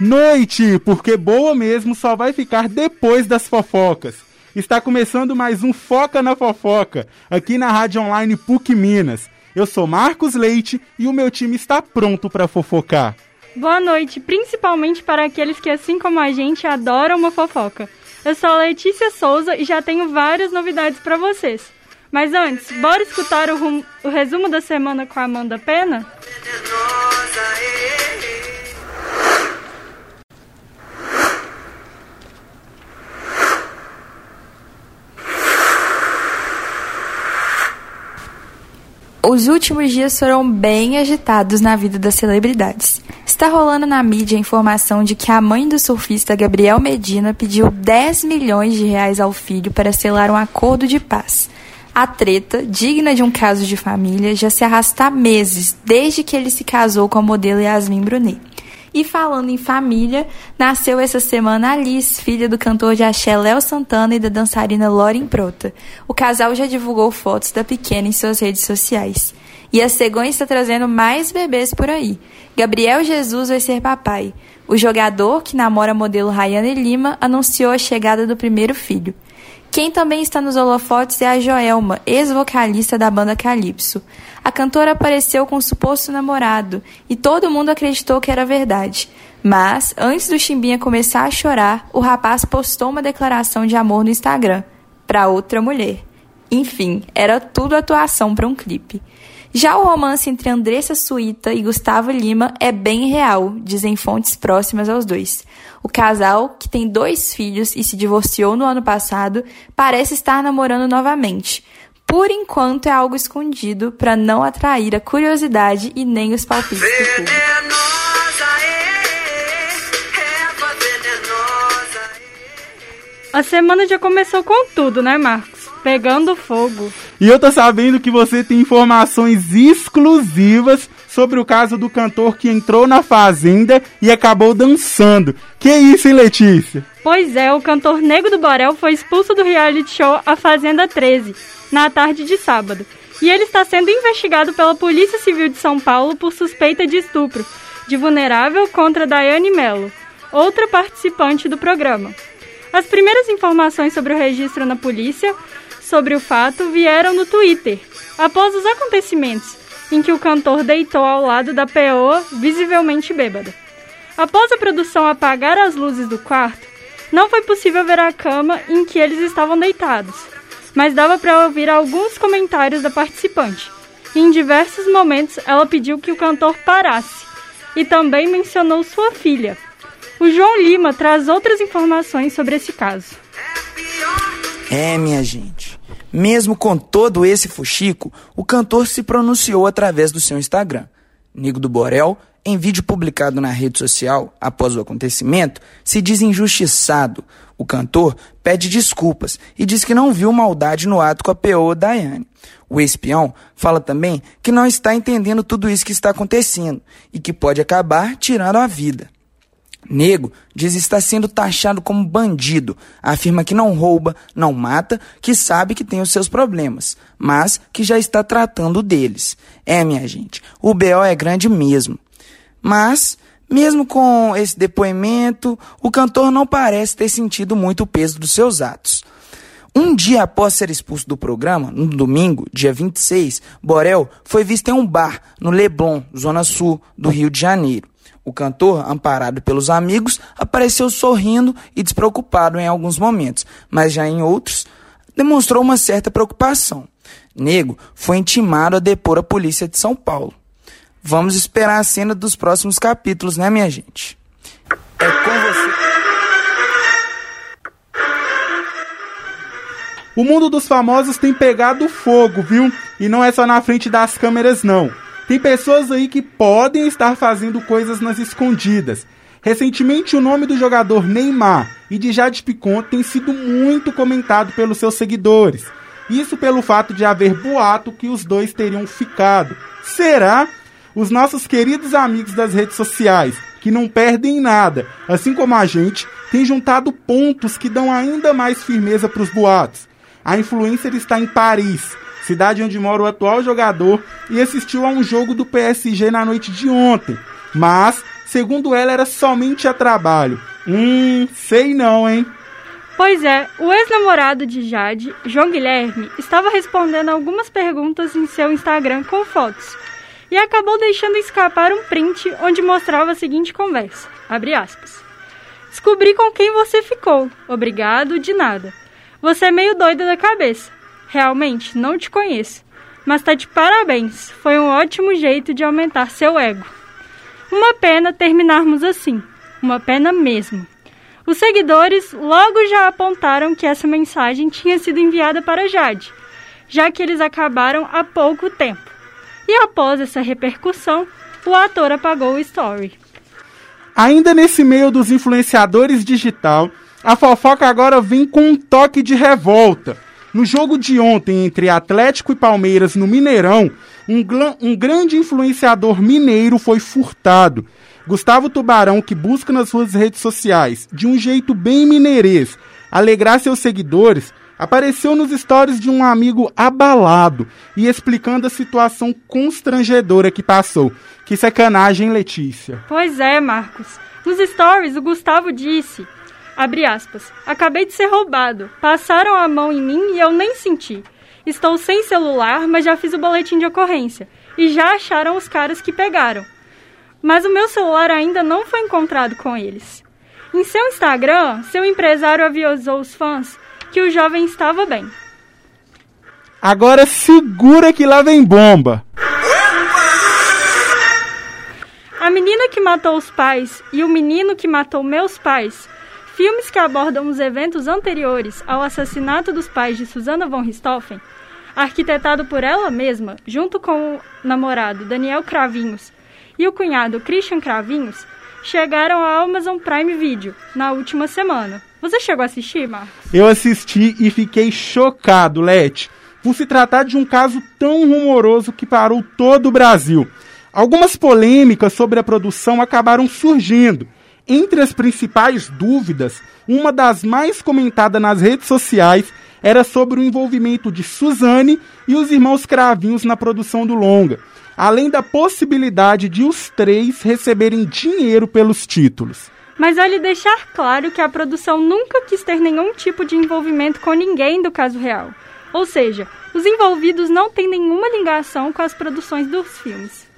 [0.00, 4.16] Noite, porque boa mesmo só vai ficar depois das fofocas.
[4.54, 9.30] Está começando mais um Foca na Fofoca, aqui na Rádio Online PUC Minas.
[9.54, 13.14] Eu sou Marcos Leite e o meu time está pronto para fofocar.
[13.54, 17.88] Boa noite, principalmente para aqueles que, assim como a gente, adoram uma fofoca.
[18.24, 21.72] Eu sou a Letícia Souza e já tenho várias novidades para vocês.
[22.10, 26.06] Mas antes, bora escutar o, o, resumo da semana com a Amanda Pena?
[39.26, 43.00] Os últimos dias foram bem agitados na vida das celebridades.
[43.24, 47.70] Está rolando na mídia a informação de que a mãe do surfista Gabriel Medina pediu
[47.70, 51.48] 10 milhões de reais ao filho para selar um acordo de paz.
[51.94, 56.36] A treta, digna de um caso de família, já se arrasta há meses, desde que
[56.36, 58.38] ele se casou com a modelo Yasmin Brunet.
[58.94, 60.24] E falando em família,
[60.56, 65.26] nasceu essa semana Alice, filha do cantor de axé Léo Santana e da dançarina Lauren
[65.26, 65.74] Prota.
[66.06, 69.34] O casal já divulgou fotos da pequena em suas redes sociais.
[69.72, 72.20] E a Cegonha está trazendo mais bebês por aí.
[72.56, 74.32] Gabriel Jesus vai ser papai.
[74.68, 79.12] O jogador, que namora a modelo Rayane Lima, anunciou a chegada do primeiro filho.
[79.74, 84.00] Quem também está nos holofotes é a Joelma, ex-vocalista da banda Calypso.
[84.44, 89.10] A cantora apareceu com um suposto namorado e todo mundo acreditou que era verdade.
[89.42, 94.10] Mas, antes do Chimbinha começar a chorar, o rapaz postou uma declaração de amor no
[94.10, 94.62] Instagram
[95.08, 96.04] para outra mulher.
[96.52, 99.02] Enfim, era tudo atuação para um clipe.
[99.56, 104.88] Já o romance entre Andressa Suíta e Gustavo Lima é bem real, dizem fontes próximas
[104.88, 105.46] aos dois.
[105.80, 109.44] O casal, que tem dois filhos e se divorciou no ano passado,
[109.76, 111.64] parece estar namorando novamente.
[112.04, 117.14] Por enquanto é algo escondido para não atrair a curiosidade e nem os palpites do
[117.16, 117.30] público.
[123.32, 125.68] A semana já começou com tudo, né, Marcos?
[125.84, 126.92] Pegando fogo.
[127.20, 132.48] E eu tô sabendo que você tem informações exclusivas sobre o caso do cantor que
[132.48, 135.34] entrou na fazenda e acabou dançando.
[135.58, 136.84] Que isso, hein, Letícia?
[137.02, 141.34] Pois é, o cantor Nego do Borel foi expulso do reality show A Fazenda 13,
[141.70, 142.84] na tarde de sábado.
[143.22, 147.44] E ele está sendo investigado pela Polícia Civil de São Paulo por suspeita de estupro
[147.86, 149.92] de vulnerável contra Daiane Mello,
[150.32, 152.14] outra participante do programa.
[152.74, 155.32] As primeiras informações sobre o registro na polícia
[155.80, 157.78] sobre o fato vieram no Twitter,
[158.18, 159.56] após os acontecimentos,
[159.92, 163.54] em que o cantor deitou ao lado da peoa, visivelmente bêbada.
[164.16, 166.66] Após a produção apagar as luzes do quarto,
[167.12, 170.16] não foi possível ver a cama em que eles estavam deitados,
[170.74, 173.70] mas dava para ouvir alguns comentários da participante.
[174.16, 177.24] E em diversos momentos ela pediu que o cantor parasse
[177.76, 179.56] e também mencionou sua filha.
[180.24, 183.14] O João Lima traz outras informações sobre esse caso.
[184.70, 185.78] É, minha gente.
[186.10, 190.86] Mesmo com todo esse fuxico, o cantor se pronunciou através do seu Instagram.
[191.34, 197.22] Nigo do Borel, em vídeo publicado na rede social após o acontecimento, se diz injustiçado.
[197.58, 201.74] O cantor pede desculpas e diz que não viu maldade no ato com a PO
[201.74, 202.26] Daiane.
[202.66, 206.80] O espião fala também que não está entendendo tudo isso que está acontecendo
[207.12, 209.12] e que pode acabar tirando a vida.
[209.88, 215.74] Nego diz estar sendo taxado como bandido, afirma que não rouba, não mata, que sabe
[215.74, 219.36] que tem os seus problemas, mas que já está tratando deles.
[219.64, 221.98] É, minha gente, o BO é grande mesmo.
[222.62, 223.18] Mas,
[223.50, 228.62] mesmo com esse depoimento, o cantor não parece ter sentido muito o peso dos seus
[228.62, 229.04] atos.
[229.76, 234.72] Um dia após ser expulso do programa, no domingo, dia 26, Borel foi visto em
[234.72, 237.88] um bar no Leblon, zona sul do Rio de Janeiro.
[238.24, 244.22] O cantor, amparado pelos amigos, apareceu sorrindo e despreocupado em alguns momentos, mas já em
[244.22, 244.66] outros
[245.14, 246.88] demonstrou uma certa preocupação.
[247.36, 250.32] Nego foi intimado a depor a polícia de São Paulo.
[251.02, 254.16] Vamos esperar a cena dos próximos capítulos, né, minha gente?
[254.98, 255.74] É com você.
[260.16, 262.72] O mundo dos famosos tem pegado fogo, viu?
[263.00, 264.90] E não é só na frente das câmeras, não.
[265.26, 269.06] Tem pessoas aí que podem estar fazendo coisas nas escondidas.
[269.42, 274.78] Recentemente, o nome do jogador Neymar e de Jade Picon tem sido muito comentado pelos
[274.78, 275.64] seus seguidores.
[276.08, 279.56] Isso pelo fato de haver boato que os dois teriam ficado.
[279.82, 280.46] Será?
[280.94, 286.06] Os nossos queridos amigos das redes sociais, que não perdem nada, assim como a gente,
[286.30, 289.88] têm juntado pontos que dão ainda mais firmeza para os boatos.
[290.24, 295.02] A influencer está em Paris, cidade onde mora o atual jogador, e assistiu a um
[295.02, 297.18] jogo do PSG na noite de ontem.
[297.54, 300.40] Mas segundo ela era somente a trabalho.
[300.66, 302.26] Hum, sei não, hein?
[302.96, 309.02] Pois é, o ex-namorado de Jade, João Guilherme, estava respondendo algumas perguntas em seu Instagram
[309.02, 309.76] com fotos
[310.30, 315.02] e acabou deixando escapar um print onde mostrava a seguinte conversa, aspas,
[315.70, 317.28] Descobri com quem você ficou.
[317.48, 318.72] Obrigado, de nada.
[319.20, 320.70] Você é meio doida da cabeça.
[321.14, 322.64] Realmente, não te conheço.
[323.06, 324.32] Mas tá de parabéns.
[324.42, 326.66] Foi um ótimo jeito de aumentar seu ego.
[327.52, 329.22] Uma pena terminarmos assim.
[329.62, 330.66] Uma pena mesmo.
[331.24, 336.12] Os seguidores logo já apontaram que essa mensagem tinha sido enviada para Jade,
[336.68, 338.82] já que eles acabaram há pouco tempo.
[339.46, 341.06] E após essa repercussão,
[341.46, 342.92] o ator apagou o story.
[343.94, 346.72] Ainda nesse meio dos influenciadores digital,
[347.04, 349.96] a fofoca agora vem com um toque de revolta.
[350.34, 353.70] No jogo de ontem entre Atlético e Palmeiras no Mineirão,
[354.08, 354.24] um,
[354.60, 357.64] um grande influenciador mineiro foi furtado
[358.06, 362.58] Gustavo Tubarão, que busca nas suas redes sociais, de um jeito bem mineirês,
[362.90, 370.30] alegrar seus seguidores, apareceu nos stories de um amigo abalado e explicando a situação constrangedora
[370.30, 370.92] que passou.
[371.24, 372.84] Que sacanagem, Letícia.
[372.86, 373.98] Pois é, Marcos.
[374.24, 376.06] Nos stories, o Gustavo disse,
[376.56, 378.70] abre aspas, acabei de ser roubado.
[378.80, 381.02] Passaram a mão em mim e eu nem senti.
[381.46, 384.28] Estou sem celular, mas já fiz o boletim de ocorrência.
[384.56, 386.44] E já acharam os caras que pegaram
[387.24, 390.04] mas o meu celular ainda não foi encontrado com eles.
[390.52, 393.58] Em seu Instagram, seu empresário avisou os fãs
[393.90, 395.10] que o jovem estava bem.
[396.60, 399.02] Agora segura que lá vem bomba.
[402.20, 405.88] A menina que matou os pais e o menino que matou meus pais,
[406.36, 411.20] filmes que abordam os eventos anteriores ao assassinato dos pais de Susana von Richthofen,
[411.76, 416.12] arquitetado por ela mesma, junto com o namorado Daniel Cravinhos,
[416.58, 418.26] e o cunhado Christian Cravinhos
[418.64, 421.80] chegaram ao Amazon Prime Video na última semana.
[422.00, 423.32] Você chegou a assistir, Marcos?
[423.32, 426.10] Eu assisti e fiquei chocado, Lete,
[426.42, 430.26] por se tratar de um caso tão rumoroso que parou todo o Brasil.
[430.72, 434.08] Algumas polêmicas sobre a produção acabaram surgindo.
[434.46, 439.32] Entre as principais dúvidas, uma das mais comentadas nas redes sociais
[439.62, 444.38] era sobre o envolvimento de Suzane e os irmãos Cravinhos na produção do longa
[444.76, 449.50] além da possibilidade de os três receberem dinheiro pelos títulos.
[449.78, 454.12] Mas vale deixar claro que a produção nunca quis ter nenhum tipo de envolvimento com
[454.12, 455.34] ninguém do caso real.
[455.72, 460.28] Ou seja, os envolvidos não têm nenhuma ligação com as produções dos filmes.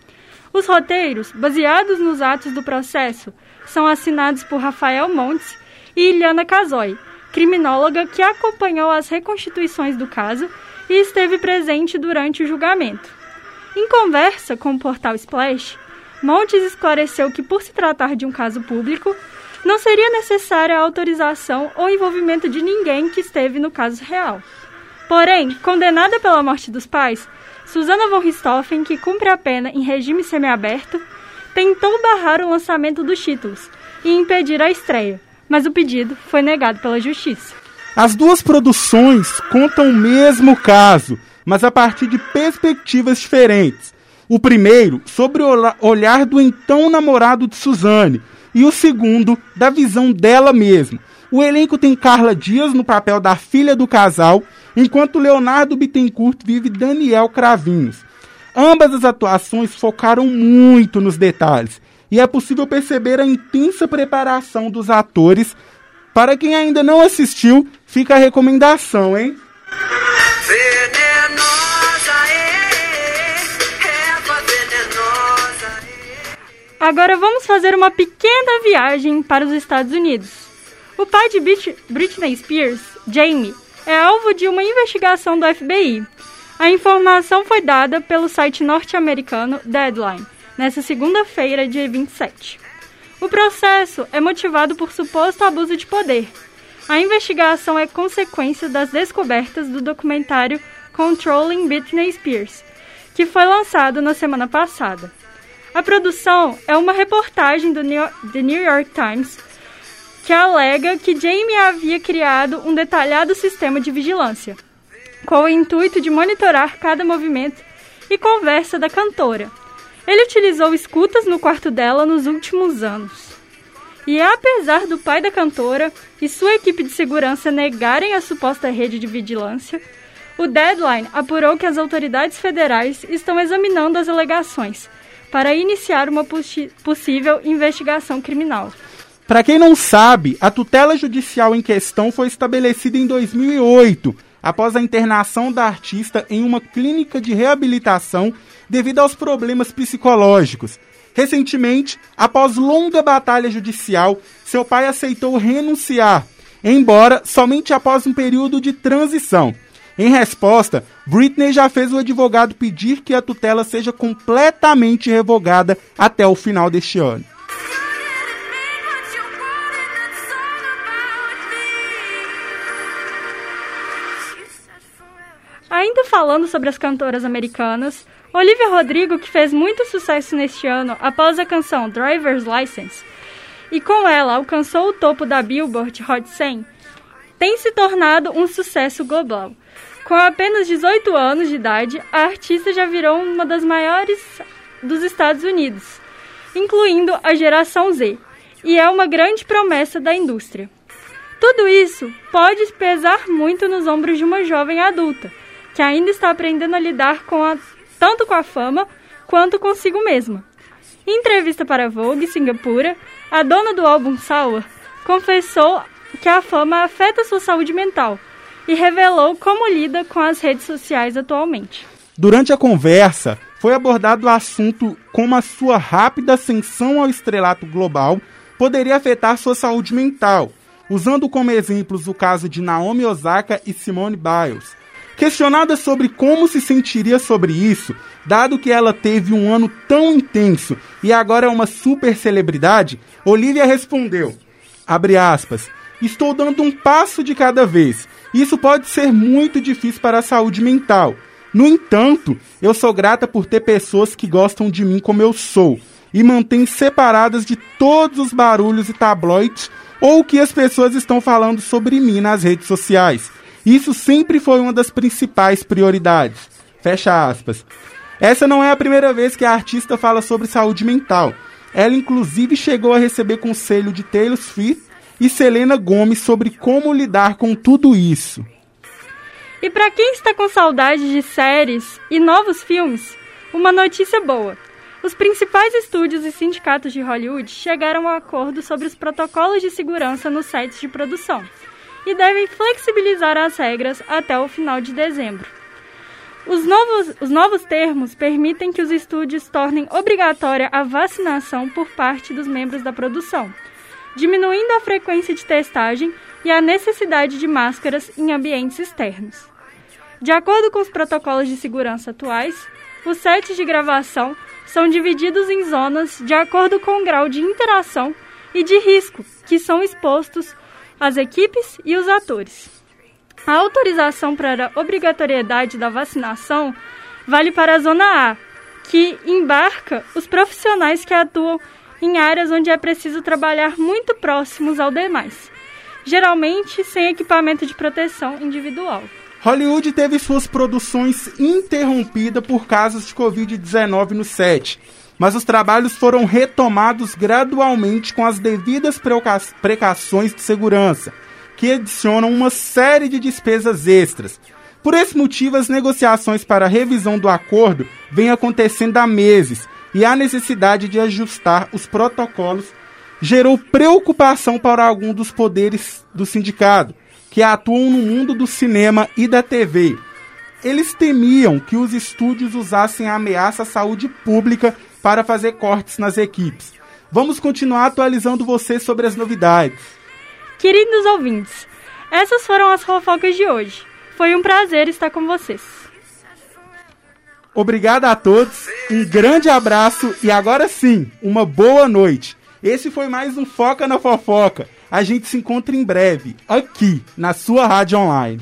[0.52, 3.32] Os roteiros, baseados nos atos do processo,
[3.66, 5.56] são assinados por Rafael Montes
[5.94, 6.98] e Iliana Casoy,
[7.32, 10.48] criminóloga que acompanhou as reconstituições do caso
[10.88, 13.08] e esteve presente durante o julgamento.
[13.76, 15.78] Em conversa com o portal Splash,
[16.22, 19.14] Montes esclareceu que, por se tratar de um caso público,
[19.64, 24.40] não seria necessária a autorização ou envolvimento de ninguém que esteve no caso real.
[25.08, 27.28] Porém, condenada pela morte dos pais,
[27.66, 31.00] Susana von Richthofen, que cumpre a pena em regime semiaberto,
[31.56, 33.70] tentou barrar o lançamento dos títulos
[34.04, 35.18] e impedir a estreia,
[35.48, 37.54] mas o pedido foi negado pela justiça.
[37.96, 43.94] As duas produções contam o mesmo caso, mas a partir de perspectivas diferentes.
[44.28, 48.20] O primeiro, sobre o olhar do então namorado de Suzane,
[48.54, 50.98] e o segundo, da visão dela mesma.
[51.32, 54.42] O elenco tem Carla Dias no papel da filha do casal,
[54.76, 58.05] enquanto Leonardo Bittencourt vive Daniel Cravinhos.
[58.56, 61.78] Ambas as atuações focaram muito nos detalhes,
[62.10, 65.54] e é possível perceber a intensa preparação dos atores.
[66.14, 69.36] Para quem ainda não assistiu, fica a recomendação, hein?
[76.80, 80.30] Agora vamos fazer uma pequena viagem para os Estados Unidos.
[80.96, 81.40] O pai de
[81.90, 86.06] Britney Spears, Jamie, é alvo de uma investigação do FBI.
[86.58, 92.58] A informação foi dada pelo site norte-americano Deadline, nesta segunda-feira, dia 27.
[93.20, 96.26] O processo é motivado por suposto abuso de poder.
[96.88, 100.58] A investigação é consequência das descobertas do documentário
[100.94, 102.64] Controlling Britney Spears,
[103.14, 105.12] que foi lançado na semana passada.
[105.74, 109.38] A produção é uma reportagem do New The New York Times
[110.24, 114.56] que alega que Jamie havia criado um detalhado sistema de vigilância,
[115.26, 117.62] com o intuito de monitorar cada movimento
[118.08, 119.50] e conversa da cantora.
[120.06, 123.34] Ele utilizou escutas no quarto dela nos últimos anos.
[124.06, 125.92] E apesar do pai da cantora
[126.22, 129.82] e sua equipe de segurança negarem a suposta rede de vigilância,
[130.38, 134.88] o Deadline apurou que as autoridades federais estão examinando as alegações
[135.32, 138.72] para iniciar uma possível investigação criminal.
[139.26, 144.14] Para quem não sabe, a tutela judicial em questão foi estabelecida em 2008,
[144.46, 148.32] após a internação da artista em uma clínica de reabilitação
[148.70, 150.78] devido aos problemas psicológicos.
[151.12, 156.24] Recentemente, após longa batalha judicial, seu pai aceitou renunciar,
[156.62, 159.52] embora somente após um período de transição.
[159.98, 166.24] Em resposta, Britney já fez o advogado pedir que a tutela seja completamente revogada até
[166.24, 167.24] o final deste ano.
[175.96, 181.38] Ainda falando sobre as cantoras americanas, Olivia Rodrigo, que fez muito sucesso neste ano após
[181.38, 183.02] a canção Driver's License,
[183.72, 186.66] e com ela alcançou o topo da Billboard Hot 100,
[187.38, 189.54] tem se tornado um sucesso global.
[190.04, 194.20] Com apenas 18 anos de idade, a artista já virou uma das maiores
[194.82, 195.98] dos Estados Unidos,
[196.54, 198.18] incluindo a geração Z,
[198.62, 200.68] e é uma grande promessa da indústria.
[201.40, 205.32] Tudo isso pode pesar muito nos ombros de uma jovem adulta
[205.76, 207.58] que ainda está aprendendo a lidar com a,
[207.98, 208.88] tanto com a fama
[209.26, 210.42] quanto consigo mesma.
[211.06, 212.96] Em entrevista para Vogue Singapura,
[213.30, 214.64] a dona do álbum Sour
[215.04, 215.82] confessou
[216.22, 218.18] que a fama afeta sua saúde mental
[218.66, 221.86] e revelou como lida com as redes sociais atualmente.
[222.16, 228.18] Durante a conversa, foi abordado o assunto como a sua rápida ascensão ao estrelato global
[228.56, 230.50] poderia afetar sua saúde mental,
[230.88, 234.74] usando como exemplos o caso de Naomi Osaka e Simone Biles,
[235.16, 237.96] Questionada sobre como se sentiria sobre isso,
[238.26, 243.64] dado que ela teve um ano tão intenso e agora é uma super celebridade, Olivia
[243.64, 244.36] respondeu:
[244.86, 245.70] aspas,
[246.02, 248.06] estou dando um passo de cada vez.
[248.34, 251.14] Isso pode ser muito difícil para a saúde mental.
[251.54, 255.80] No entanto, eu sou grata por ter pessoas que gostam de mim como eu sou
[256.12, 261.20] e mantêm separadas de todos os barulhos e tabloides ou o que as pessoas estão
[261.20, 263.30] falando sobre mim nas redes sociais.
[263.66, 266.48] Isso sempre foi uma das principais prioridades.
[266.80, 267.66] Fecha aspas.
[268.20, 271.34] Essa não é a primeira vez que a artista fala sobre saúde mental.
[271.74, 274.84] Ela inclusive chegou a receber conselho de Taylor Swift
[275.20, 278.46] e Selena Gomez sobre como lidar com tudo isso.
[279.60, 283.16] E para quem está com saudade de séries e novos filmes,
[283.52, 284.56] uma notícia boa.
[285.02, 289.70] Os principais estúdios e sindicatos de Hollywood chegaram a um acordo sobre os protocolos de
[289.70, 291.44] segurança nos sites de produção
[292.06, 295.46] e devem flexibilizar as regras até o final de dezembro.
[296.46, 302.32] Os novos, os novos termos permitem que os estúdios tornem obrigatória a vacinação por parte
[302.32, 303.52] dos membros da produção,
[304.14, 309.48] diminuindo a frequência de testagem e a necessidade de máscaras em ambientes externos.
[310.22, 312.54] De acordo com os protocolos de segurança atuais,
[313.04, 314.36] os sets de gravação
[314.66, 318.14] são divididos em zonas de acordo com o grau de interação
[318.54, 320.54] e de risco que são expostos
[320.98, 322.70] as equipes e os atores.
[323.46, 326.74] A autorização para a obrigatoriedade da vacinação
[327.26, 328.36] vale para a Zona A,
[328.90, 331.60] que embarca os profissionais que atuam
[332.00, 335.50] em áreas onde é preciso trabalhar muito próximos ao demais,
[336.04, 339.02] geralmente sem equipamento de proteção individual.
[339.40, 344.80] Hollywood teve suas produções interrompidas por casos de Covid-19 no set,
[345.18, 349.00] mas os trabalhos foram retomados gradualmente com as devidas
[349.62, 351.12] precauções de segurança,
[351.56, 354.38] que adicionam uma série de despesas extras.
[354.82, 360.04] Por esse motivo, as negociações para a revisão do acordo vêm acontecendo há meses e
[360.04, 362.66] a necessidade de ajustar os protocolos
[363.20, 366.94] gerou preocupação para alguns dos poderes do sindicato,
[367.30, 369.98] que atuam no mundo do cinema e da TV.
[370.62, 376.18] Eles temiam que os estúdios usassem a ameaça à saúde pública para fazer cortes nas
[376.18, 376.72] equipes.
[377.12, 379.78] Vamos continuar atualizando você sobre as novidades.
[380.58, 381.64] Queridos ouvintes,
[382.10, 383.84] essas foram as fofocas de hoje.
[384.16, 385.62] Foi um prazer estar com vocês.
[387.54, 392.36] Obrigado a todos, um grande abraço e agora sim, uma boa noite.
[392.60, 394.68] Esse foi mais um Foca na Fofoca.
[394.90, 398.40] A gente se encontra em breve, aqui, na sua rádio online.